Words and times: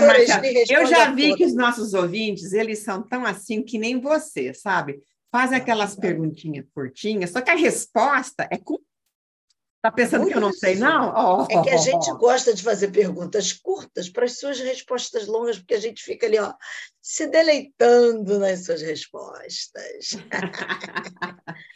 Eu 0.69 0.85
já 0.85 1.11
vi 1.11 1.35
que 1.35 1.45
os 1.45 1.55
nossos 1.55 1.93
ouvintes, 1.93 2.51
eles 2.53 2.79
são 2.79 3.01
tão 3.01 3.25
assim 3.25 3.63
que 3.63 3.77
nem 3.77 3.99
você, 3.99 4.53
sabe? 4.53 5.01
Fazem 5.31 5.57
aquelas 5.57 5.95
perguntinhas 5.95 6.65
curtinhas, 6.73 7.31
só 7.31 7.41
que 7.41 7.49
a 7.49 7.55
resposta 7.55 8.47
é 8.51 8.57
com 8.57 8.79
Tá 9.81 9.91
pensando 9.91 10.25
que 10.27 10.33
eu 10.33 10.39
não 10.39 10.53
sei, 10.53 10.75
não? 10.77 11.13
Oh, 11.13 11.45
é 11.49 11.61
que 11.61 11.69
a 11.69 11.75
gente 11.75 12.09
gosta 12.13 12.53
de 12.53 12.63
fazer 12.63 12.89
perguntas 12.89 13.51
curtas 13.51 14.07
para 14.07 14.23
as 14.23 14.39
suas 14.39 14.57
respostas 14.57 15.27
longas, 15.27 15.57
porque 15.57 15.73
a 15.73 15.79
gente 15.79 16.01
fica 16.01 16.25
ali, 16.25 16.39
ó, 16.39 16.53
se 17.01 17.27
deleitando 17.27 18.39
nas 18.39 18.63
suas 18.63 18.81
respostas. 18.81 20.11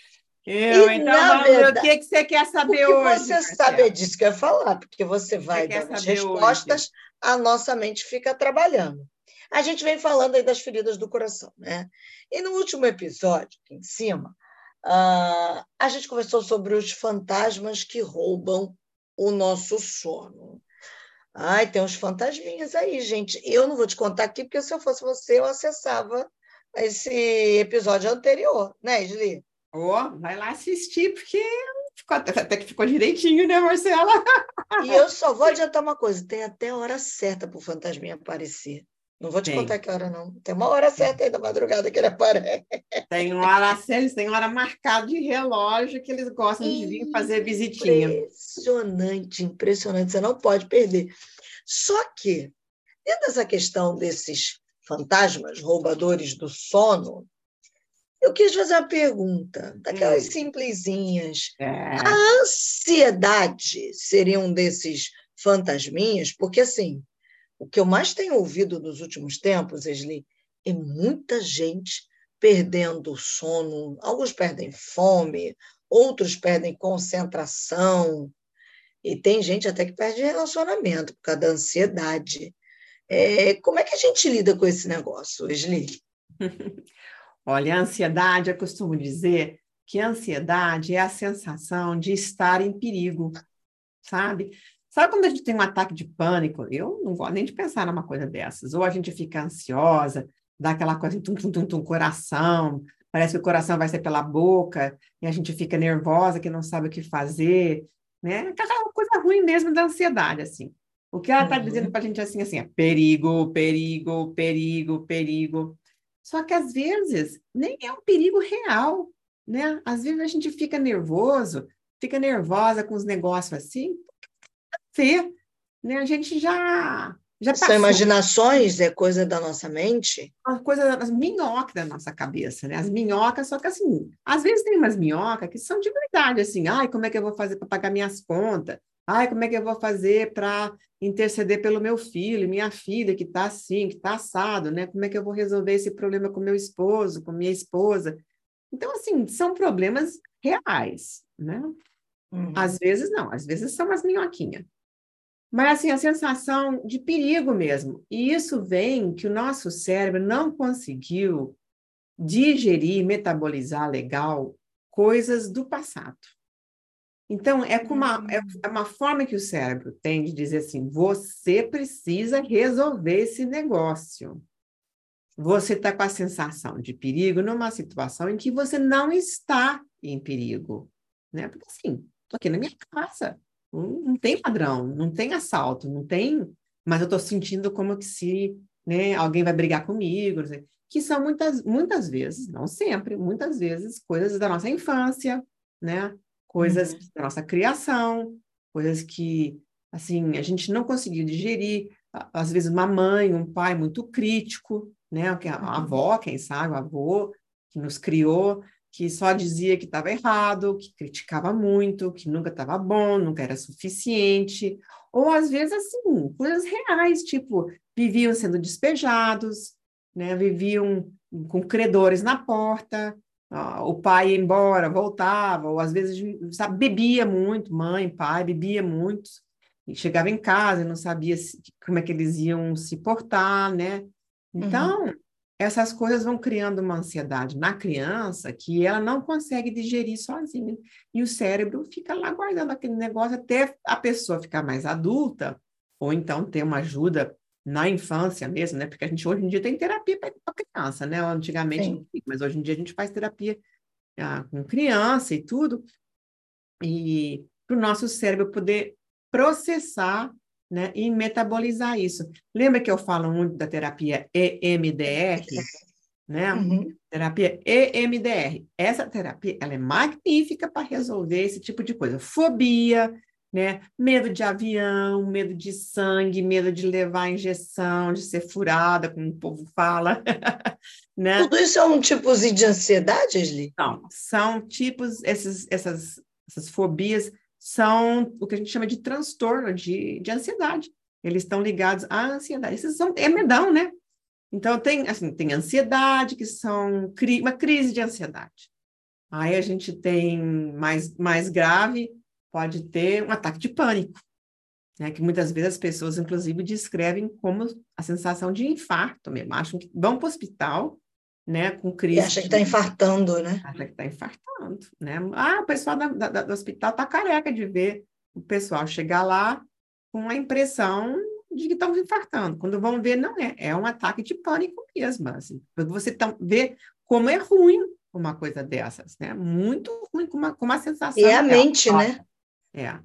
Eu, 0.50 0.90
e, 0.90 0.96
então 0.96 1.44
verdade, 1.44 1.80
o 1.80 1.82
que, 1.82 1.98
que 1.98 2.06
você 2.06 2.24
quer 2.24 2.46
saber 2.46 2.86
o 2.86 2.88
que 2.88 2.94
hoje? 2.94 3.20
Você 3.26 3.34
Marcelo? 3.34 3.56
sabe 3.58 3.82
é 3.82 3.90
disso 3.90 4.18
que 4.18 4.24
eu 4.24 4.30
ia 4.30 4.34
falar, 4.34 4.78
porque 4.78 5.04
você 5.04 5.38
vai 5.38 5.68
dar 5.68 5.92
as 5.92 6.06
respostas, 6.06 6.84
hoje? 6.84 6.92
a 7.22 7.38
nossa 7.38 7.76
mente 7.76 8.06
fica 8.06 8.34
trabalhando. 8.34 9.06
A 9.52 9.62
gente 9.62 9.84
vem 9.84 10.00
falando 10.00 10.36
aí 10.36 10.44
das 10.44 10.62
feridas 10.62 10.98
do 10.98 11.10
coração, 11.10 11.52
né? 11.58 11.90
E 12.32 12.42
no 12.42 12.52
último 12.52 12.86
episódio, 12.86 13.60
aqui 13.66 13.76
em 13.76 13.84
cima, 13.84 14.34
uh, 14.86 15.66
a 15.78 15.90
gente 15.90 16.08
conversou 16.08 16.42
sobre 16.42 16.76
os 16.76 16.94
fantasmas 16.94 17.84
que 17.84 18.00
roubam 18.00 18.74
o 19.18 19.32
nosso 19.32 19.78
sono. 19.80 20.62
Ai, 21.34 21.70
tem 21.70 21.82
uns 21.82 21.96
fantasminhas 21.96 22.74
aí, 22.74 23.02
gente. 23.02 23.38
Eu 23.44 23.68
não 23.68 23.76
vou 23.76 23.86
te 23.86 23.98
contar 23.98 24.24
aqui, 24.24 24.46
porque 24.46 24.62
se 24.62 24.74
eu 24.74 24.80
fosse 24.80 25.02
você, 25.02 25.40
eu 25.40 25.46
acessava 25.46 26.26
esse 26.74 27.60
episódio 27.60 28.10
anterior, 28.10 28.74
né, 28.82 29.04
Isli? 29.04 29.44
Oh, 29.80 30.18
vai 30.18 30.36
lá 30.36 30.50
assistir, 30.50 31.14
porque 31.14 31.40
ficou, 31.96 32.18
até 32.18 32.58
que 32.58 32.66
ficou 32.66 32.86
direitinho, 32.86 33.48
né, 33.48 33.60
Marcela? 33.60 34.12
E 34.84 34.90
eu 34.90 35.08
só 35.08 35.36
vou 35.36 35.46
adiantar 35.46 35.84
uma 35.84 35.96
coisa: 35.96 36.28
tem 36.28 36.44
até 36.44 36.70
a 36.70 36.76
hora 36.76 36.98
certa 36.98 37.48
para 37.48 37.58
o 37.58 37.62
fantasminha 37.62 38.16
aparecer. 38.16 38.84
Não 39.20 39.32
vou 39.32 39.42
te 39.42 39.52
tem. 39.52 39.60
contar 39.60 39.80
que 39.80 39.90
hora, 39.90 40.10
não. 40.10 40.32
Tem 40.44 40.54
uma 40.54 40.68
hora 40.68 40.90
certa 40.92 41.24
aí 41.24 41.30
da 41.30 41.40
madrugada 41.40 41.90
que 41.90 41.98
ele 41.98 42.08
aparece. 42.08 42.66
Tem 43.10 43.34
hora 43.34 43.76
certa, 43.76 44.16
tem 44.16 44.30
hora 44.30 44.48
marcada 44.48 45.08
de 45.08 45.20
relógio 45.20 46.02
que 46.02 46.12
eles 46.12 46.30
gostam 46.30 46.68
de 46.68 46.86
vir 46.86 47.12
fazer 47.12 47.44
visitinha. 47.44 48.10
Impressionante, 48.10 49.44
impressionante. 49.44 50.12
Você 50.12 50.22
não 50.22 50.38
pode 50.38 50.68
perder. 50.68 51.12
Só 51.66 51.98
que, 52.16 52.52
dentro 53.06 53.28
dessa 53.28 53.46
questão 53.46 53.96
desses 53.96 54.60
fantasmas 54.88 55.62
roubadores 55.62 56.36
do 56.36 56.48
sono, 56.48 57.28
eu 58.22 58.34
quis 58.34 58.54
fazer 58.54 58.74
uma 58.74 58.88
pergunta, 58.88 59.76
daquelas 59.82 60.28
hum. 60.28 60.32
simplesinhas. 60.32 61.52
É. 61.60 61.66
A 61.66 62.42
ansiedade 62.42 63.94
seria 63.94 64.40
um 64.40 64.52
desses 64.52 65.12
fantasminhas? 65.42 66.32
Porque, 66.32 66.62
assim, 66.62 67.04
o 67.60 67.68
que 67.68 67.80
eu 67.80 67.86
mais 67.86 68.14
tenho 68.14 68.36
ouvido 68.36 68.80
nos 68.80 69.02
últimos 69.02 69.40
tempos, 69.40 69.86
Esli, 69.86 70.26
é 70.66 70.74
muita 70.74 71.42
gente 71.42 72.04
perdendo 72.40 73.12
o 73.12 73.18
sono. 73.18 73.98
Alguns 74.02 74.34
perdem 74.34 74.72
fome, 74.72 75.56
outros 75.90 76.36
perdem 76.36 76.76
concentração. 76.76 78.32
E 79.04 79.16
tem 79.16 79.42
gente 79.42 79.68
até 79.68 79.86
que 79.86 79.94
perde 79.94 80.22
relacionamento 80.22 81.14
por 81.14 81.22
causa 81.22 81.40
da 81.40 81.48
ansiedade. 81.48 82.54
É, 83.10 83.54
como 83.56 83.80
é 83.80 83.84
que 83.84 83.96
a 83.96 83.98
gente 83.98 84.28
lida 84.30 84.58
com 84.58 84.66
esse 84.66 84.88
negócio, 84.88 85.50
Esli? 85.50 86.02
Olha, 87.50 87.76
a 87.76 87.80
ansiedade, 87.80 88.50
eu 88.50 88.58
costumo 88.58 88.98
dizer 88.98 89.58
que 89.86 90.02
a 90.02 90.10
ansiedade 90.10 90.94
é 90.94 91.00
a 91.00 91.08
sensação 91.08 91.98
de 91.98 92.12
estar 92.12 92.60
em 92.60 92.78
perigo, 92.78 93.32
sabe? 94.02 94.52
Sabe 94.90 95.14
quando 95.14 95.24
a 95.24 95.30
gente 95.30 95.44
tem 95.44 95.56
um 95.56 95.62
ataque 95.62 95.94
de 95.94 96.04
pânico? 96.04 96.68
Eu 96.70 97.00
não 97.06 97.16
gosto 97.16 97.34
nem 97.34 97.46
de 97.46 97.54
pensar 97.54 97.86
numa 97.86 98.04
coisa 98.04 98.28
dessas. 98.28 98.74
Ou 98.74 98.84
a 98.84 98.90
gente 98.90 99.14
fica 99.14 99.44
ansiosa, 99.44 100.28
dá 100.60 100.72
aquela 100.72 100.98
coisa, 100.98 101.22
tum, 101.22 101.36
tum, 101.36 101.50
tum, 101.50 101.66
tum, 101.66 101.82
coração, 101.82 102.84
parece 103.14 103.36
que 103.36 103.40
o 103.40 103.44
coração 103.44 103.78
vai 103.78 103.88
ser 103.88 104.00
pela 104.00 104.22
boca, 104.22 105.00
e 105.22 105.26
a 105.26 105.32
gente 105.32 105.54
fica 105.54 105.78
nervosa, 105.78 106.42
que 106.42 106.50
não 106.50 106.62
sabe 106.62 106.88
o 106.88 106.92
que 106.92 107.02
fazer, 107.02 107.88
né? 108.22 108.40
Aquela 108.40 108.92
coisa 108.92 109.22
ruim 109.24 109.42
mesmo 109.44 109.74
da 109.74 109.86
ansiedade, 109.86 110.42
assim. 110.42 110.74
O 111.10 111.22
que 111.22 111.32
ela 111.32 111.46
está 111.46 111.58
uhum. 111.60 111.64
dizendo 111.64 111.92
para 111.92 112.02
a 112.02 112.04
gente 112.04 112.20
assim, 112.20 112.42
assim, 112.42 112.60
é 112.60 112.70
perigo, 112.76 113.54
perigo, 113.54 114.34
perigo, 114.34 115.06
perigo. 115.06 115.78
Só 116.28 116.44
que 116.44 116.54
às 116.54 116.74
vezes 116.74 117.40
nem 117.56 117.78
é 117.82 117.90
um 117.90 118.02
perigo 118.02 118.38
real, 118.40 119.08
né? 119.48 119.82
Às 119.86 120.04
vezes 120.04 120.20
a 120.20 120.28
gente 120.28 120.52
fica 120.52 120.78
nervoso, 120.78 121.70
fica 122.02 122.20
nervosa 122.20 122.84
com 122.84 122.96
os 122.96 123.06
negócios 123.06 123.54
assim, 123.54 123.96
ver, 124.94 125.34
né? 125.82 126.00
A 126.00 126.04
gente 126.04 126.38
já 126.38 127.16
já 127.40 127.56
São 127.56 127.74
imaginações, 127.74 128.82
é 128.82 128.90
coisa 128.90 129.26
da 129.26 129.40
nossa 129.40 129.70
mente? 129.70 130.34
Uma 130.46 130.60
coisa 130.60 130.98
das 130.98 131.10
minhocas 131.10 131.74
da 131.74 131.86
nossa 131.86 132.12
cabeça, 132.12 132.68
né? 132.68 132.76
As 132.76 132.90
minhocas, 132.90 133.48
só 133.48 133.58
que 133.58 133.68
assim, 133.68 134.12
às 134.26 134.44
vezes 134.44 134.66
tem 134.66 134.78
umas 134.78 134.98
minhocas 134.98 135.50
que 135.50 135.58
são 135.58 135.80
de 135.80 135.90
verdade, 135.90 136.42
assim, 136.42 136.68
ai, 136.68 136.90
como 136.90 137.06
é 137.06 137.10
que 137.10 137.18
eu 137.18 137.22
vou 137.22 137.38
fazer 137.38 137.56
para 137.56 137.70
pagar 137.70 137.90
minhas 137.90 138.20
contas? 138.20 138.80
Ai, 139.08 139.30
como 139.30 139.42
é 139.44 139.48
que 139.48 139.56
eu 139.56 139.64
vou 139.64 139.80
fazer 139.80 140.34
para 140.34 140.76
interceder 141.02 141.62
pelo 141.62 141.80
meu 141.80 141.98
filho, 141.98 142.50
minha 142.50 142.70
filha, 142.70 143.16
que 143.16 143.24
está 143.24 143.46
assim, 143.46 143.88
que 143.88 143.96
está 143.96 144.16
assado, 144.16 144.70
né? 144.70 144.86
Como 144.88 145.06
é 145.06 145.10
que 145.10 145.18
eu 145.18 145.24
vou 145.24 145.34
resolver 145.34 145.74
esse 145.74 145.92
problema 145.92 146.30
com 146.30 146.42
meu 146.42 146.56
esposo, 146.56 147.24
com 147.24 147.32
minha 147.32 147.52
esposa? 147.52 148.18
Então, 148.72 148.92
assim, 148.92 149.26
são 149.28 149.54
problemas 149.54 150.20
reais, 150.44 151.24
né? 151.40 151.62
Uhum. 152.32 152.52
Às 152.54 152.78
vezes 152.78 153.10
não, 153.10 153.32
às 153.32 153.46
vezes 153.46 153.74
são 153.74 153.86
umas 153.86 154.04
minhoquinhas. 154.04 154.66
Mas, 155.50 155.80
assim, 155.80 155.92
a 155.92 155.98
sensação 155.98 156.86
de 156.86 157.00
perigo 157.00 157.54
mesmo. 157.54 158.04
E 158.12 158.34
isso 158.34 158.62
vem 158.62 159.14
que 159.14 159.28
o 159.28 159.34
nosso 159.34 159.72
cérebro 159.72 160.22
não 160.22 160.52
conseguiu 160.52 161.56
digerir, 162.20 163.06
metabolizar 163.06 163.90
legal 163.90 164.58
coisas 164.92 165.50
do 165.50 165.66
passado. 165.66 166.18
Então, 167.30 167.64
é, 167.64 167.78
uma, 167.78 168.26
é, 168.30 168.40
hum. 168.40 168.48
é 168.64 168.68
uma 168.68 168.86
forma 168.86 169.26
que 169.26 169.36
o 169.36 169.40
cérebro 169.40 169.92
tem 170.02 170.24
de 170.24 170.34
dizer 170.34 170.58
assim: 170.58 170.90
você 170.90 171.64
precisa 171.64 172.42
resolver 172.42 173.20
esse 173.20 173.46
negócio. 173.46 174.42
Você 175.38 175.74
está 175.74 175.92
com 175.92 176.04
a 176.04 176.10
sensação 176.10 176.80
de 176.80 176.94
perigo 176.94 177.42
numa 177.42 177.70
situação 177.70 178.30
em 178.30 178.38
que 178.38 178.50
você 178.50 178.80
não 178.80 179.12
está 179.12 179.82
em 180.02 180.20
perigo. 180.20 180.90
Né? 181.32 181.48
Porque 181.48 181.66
assim, 181.68 182.04
estou 182.24 182.38
aqui 182.38 182.50
na 182.50 182.58
minha 182.58 182.72
casa, 182.90 183.40
não, 183.72 184.02
não 184.02 184.18
tem 184.18 184.42
ladrão, 184.44 184.88
não 184.88 185.12
tem 185.12 185.34
assalto, 185.34 185.88
não 185.88 186.04
tem 186.04 186.52
mas 186.88 187.02
eu 187.02 187.04
estou 187.04 187.20
sentindo 187.20 187.70
como 187.70 187.98
que 187.98 188.06
se 188.06 188.58
né, 188.86 189.14
alguém 189.14 189.44
vai 189.44 189.52
brigar 189.52 189.86
comigo, 189.86 190.42
que 190.90 191.02
são 191.02 191.22
muitas, 191.22 191.62
muitas 191.62 192.08
vezes, 192.08 192.48
não 192.48 192.66
sempre, 192.66 193.18
muitas 193.18 193.60
vezes, 193.60 194.00
coisas 194.08 194.40
da 194.40 194.48
nossa 194.48 194.70
infância, 194.70 195.46
né? 195.82 196.18
Coisas 196.48 196.94
uhum. 196.94 197.00
da 197.16 197.24
nossa 197.24 197.44
criação, 197.44 198.38
coisas 198.74 199.04
que, 199.04 199.60
assim, 199.92 200.38
a 200.38 200.42
gente 200.42 200.72
não 200.72 200.84
conseguiu 200.84 201.26
digerir. 201.26 201.90
Às 202.34 202.52
vezes, 202.52 202.72
uma 202.72 202.88
mãe, 202.88 203.34
um 203.34 203.46
pai 203.46 203.76
muito 203.76 204.04
crítico, 204.04 204.92
né? 205.12 205.30
A 205.30 205.34
uhum. 205.34 205.70
avó, 205.70 206.18
quem 206.18 206.38
sabe, 206.38 206.74
o 206.74 206.78
avô, 206.78 207.34
que 207.72 207.80
nos 207.80 207.98
criou, 207.98 208.64
que 208.92 209.10
só 209.10 209.34
dizia 209.34 209.78
que 209.78 209.86
estava 209.86 210.10
errado, 210.10 210.78
que 210.78 210.94
criticava 210.96 211.54
muito, 211.54 212.12
que 212.12 212.30
nunca 212.30 212.50
estava 212.50 212.78
bom, 212.78 213.18
nunca 213.20 213.44
era 213.44 213.56
suficiente, 213.56 214.80
ou 215.12 215.30
às 215.30 215.50
vezes 215.50 215.74
assim, 215.74 216.34
coisas 216.38 216.64
reais, 216.66 217.24
tipo, 217.24 217.72
viviam 217.96 218.34
sendo 218.34 218.58
despejados, 218.58 219.76
né? 220.16 220.36
Viviam 220.36 221.12
com 221.48 221.62
credores 221.62 222.24
na 222.24 222.38
porta, 222.38 223.18
o 223.50 223.96
pai 223.96 224.32
ia 224.32 224.38
embora, 224.38 224.90
voltava, 224.90 225.70
ou 225.70 225.80
às 225.80 225.94
vezes 225.94 226.22
sabe, 226.52 226.78
bebia 226.78 227.26
muito, 227.26 227.74
mãe, 227.74 228.10
pai, 228.10 228.44
bebia 228.44 228.84
muito, 228.84 229.30
e 229.88 229.96
chegava 229.96 230.30
em 230.30 230.38
casa 230.38 230.82
e 230.82 230.86
não 230.86 230.96
sabia 230.96 231.38
se, 231.38 231.62
como 231.86 231.98
é 231.98 232.02
que 232.02 232.12
eles 232.12 232.38
iam 232.38 232.76
se 232.76 232.98
portar, 232.98 233.74
né? 233.74 234.04
Então, 234.54 235.06
uhum 235.06 235.14
essas 235.60 235.92
coisas 235.92 236.24
vão 236.24 236.38
criando 236.38 236.80
uma 236.80 236.98
ansiedade 236.98 237.58
na 237.58 237.74
criança 237.74 238.54
que 238.54 238.86
ela 238.86 239.00
não 239.00 239.22
consegue 239.22 239.72
digerir 239.72 240.18
sozinha. 240.18 240.78
E 241.14 241.24
o 241.24 241.28
cérebro 241.28 241.84
fica 241.92 242.14
lá 242.14 242.32
guardando 242.32 242.72
aquele 242.72 242.96
negócio 242.96 243.36
até 243.36 243.76
a 243.86 243.96
pessoa 243.96 244.40
ficar 244.40 244.64
mais 244.64 244.86
adulta, 244.86 245.60
ou 246.00 246.14
então 246.14 246.46
ter 246.46 246.64
uma 246.64 246.78
ajuda 246.78 247.36
na 247.68 247.90
infância 247.90 248.48
mesmo, 248.48 248.80
né? 248.80 248.88
Porque 248.88 249.04
a 249.04 249.08
gente 249.10 249.28
hoje 249.28 249.44
em 249.44 249.50
dia 249.50 249.62
tem 249.62 249.78
terapia 249.78 250.18
para 250.18 250.32
criança, 250.56 251.06
né? 251.06 251.20
Antigamente 251.20 251.90
não 251.90 252.06
tinha, 252.06 252.24
mas 252.26 252.40
hoje 252.40 252.58
em 252.58 252.62
dia 252.62 252.74
a 252.74 252.78
gente 252.78 252.94
faz 252.94 253.12
terapia 253.12 253.60
ah, 254.18 254.46
com 254.50 254.64
criança 254.64 255.36
e 255.36 255.44
tudo. 255.44 255.84
E 256.82 257.46
para 257.68 257.76
o 257.76 257.80
nosso 257.80 258.08
cérebro 258.08 258.52
poder 258.52 258.96
processar 259.30 260.32
né, 260.72 260.94
e 260.96 261.12
metabolizar 261.12 262.00
isso. 262.00 262.30
Lembra 262.56 262.80
que 262.80 262.90
eu 262.90 262.98
falo 262.98 263.34
muito 263.34 263.58
da 263.58 263.68
terapia 263.68 264.30
EMDR? 264.34 265.46
Né? 266.26 266.54
Uhum. 266.54 266.96
Terapia 267.10 267.60
EMDR. 267.66 268.66
Essa 268.78 269.06
terapia 269.06 269.58
ela 269.62 269.74
é 269.74 269.78
magnífica 269.78 270.72
para 270.72 270.88
resolver 270.88 271.42
esse 271.42 271.60
tipo 271.60 271.84
de 271.84 271.94
coisa. 271.94 272.18
Fobia, 272.18 273.14
né? 273.52 273.82
Medo 273.98 274.30
de 274.30 274.44
avião, 274.44 275.26
medo 275.26 275.54
de 275.54 275.72
sangue, 275.72 276.42
medo 276.42 276.72
de 276.72 276.86
levar 276.86 277.30
injeção, 277.30 278.14
de 278.14 278.22
ser 278.22 278.42
furada, 278.42 279.10
como 279.10 279.30
o 279.30 279.36
povo 279.36 279.66
fala. 279.76 280.24
né? 281.16 281.44
Tudo 281.44 281.58
isso 281.58 281.80
é 281.80 281.86
um 281.86 282.00
tipo 282.00 282.36
de 282.36 282.66
ansiedade, 282.66 283.38
Asli? 283.38 283.74
Não, 283.78 284.04
são 284.10 284.62
tipos, 284.62 285.24
esses, 285.24 285.66
essas, 285.72 286.22
essas 286.50 286.70
fobias 286.70 287.32
são 287.60 288.34
o 288.40 288.48
que 288.48 288.56
a 288.56 288.58
gente 288.58 288.72
chama 288.72 288.88
de 288.88 288.98
transtorno 288.98 289.74
de, 289.74 290.20
de 290.20 290.32
ansiedade. 290.32 290.92
Eles 291.24 291.44
estão 291.44 291.62
ligados 291.62 292.06
à 292.10 292.26
ansiedade. 292.26 292.76
Esses 292.76 292.96
são, 292.96 293.14
é 293.18 293.28
medão, 293.28 293.74
né? 293.74 293.92
Então, 294.52 294.80
tem, 294.80 295.08
assim, 295.08 295.34
tem 295.34 295.52
ansiedade, 295.52 296.36
que 296.36 296.46
são 296.46 297.12
cri, 297.14 297.42
uma 297.42 297.52
crise 297.52 297.92
de 297.92 298.02
ansiedade. 298.02 298.70
Aí 299.30 299.56
a 299.56 299.62
gente 299.62 299.92
tem 299.92 300.42
mais, 300.42 301.14
mais 301.18 301.50
grave, 301.50 302.10
pode 302.58 302.86
ter 302.86 303.24
um 303.24 303.32
ataque 303.32 303.60
de 303.60 303.70
pânico, 303.70 304.20
né? 305.00 305.12
que 305.12 305.22
muitas 305.22 305.52
vezes 305.52 305.74
as 305.74 305.78
pessoas, 305.78 306.18
inclusive, 306.18 306.64
descrevem 306.64 307.28
como 307.28 307.68
a 307.96 308.02
sensação 308.02 308.52
de 308.52 308.66
infarto 308.66 309.30
mesmo. 309.30 309.54
Acham 309.54 309.80
que 309.80 309.92
vão 309.94 310.18
para 310.18 310.26
o 310.26 310.28
hospital 310.28 311.00
né, 311.46 311.70
com 311.70 311.96
crise. 311.96 312.18
E 312.18 312.24
acha 312.24 312.42
que 312.42 312.48
está 312.48 312.60
infartando, 312.60 313.44
né? 313.44 313.62
Acha 313.64 313.86
que 313.86 313.92
está 313.92 314.06
infartando, 314.06 314.80
né? 315.00 315.20
Ah, 315.34 315.60
o 315.62 315.66
pessoal 315.68 315.96
da, 315.96 316.08
da, 316.08 316.42
do 316.42 316.52
hospital 316.52 316.90
está 316.90 317.06
careca 317.06 317.54
de 317.54 317.64
ver 317.68 318.04
o 318.34 318.42
pessoal 318.42 318.88
chegar 318.88 319.22
lá 319.22 319.62
com 320.12 320.28
a 320.28 320.34
impressão 320.34 321.16
de 321.52 321.68
que 321.68 321.74
estão 321.74 321.96
infartando. 321.96 322.58
Quando 322.58 322.82
vão 322.82 323.00
ver, 323.00 323.18
não 323.18 323.40
é, 323.40 323.54
é 323.56 323.76
um 323.76 323.86
ataque 323.86 324.24
de 324.24 324.34
pânico 324.34 324.84
mesmo, 324.96 325.30
assim. 325.30 325.62
Você 325.76 326.12
tá, 326.12 326.36
vê 326.40 326.76
como 327.06 327.30
é 327.30 327.38
ruim 327.38 327.78
uma 328.12 328.34
coisa 328.34 328.64
dessas, 328.64 329.16
né? 329.20 329.32
Muito 329.36 329.92
ruim, 330.12 330.26
com 330.26 330.40
uma, 330.40 330.56
com 330.56 330.66
uma 330.66 330.80
sensação. 330.80 331.22
E 331.22 331.26
é 331.26 331.36
a 331.36 331.44
mente, 331.44 331.92
né? 331.92 332.26
É. 332.78 333.00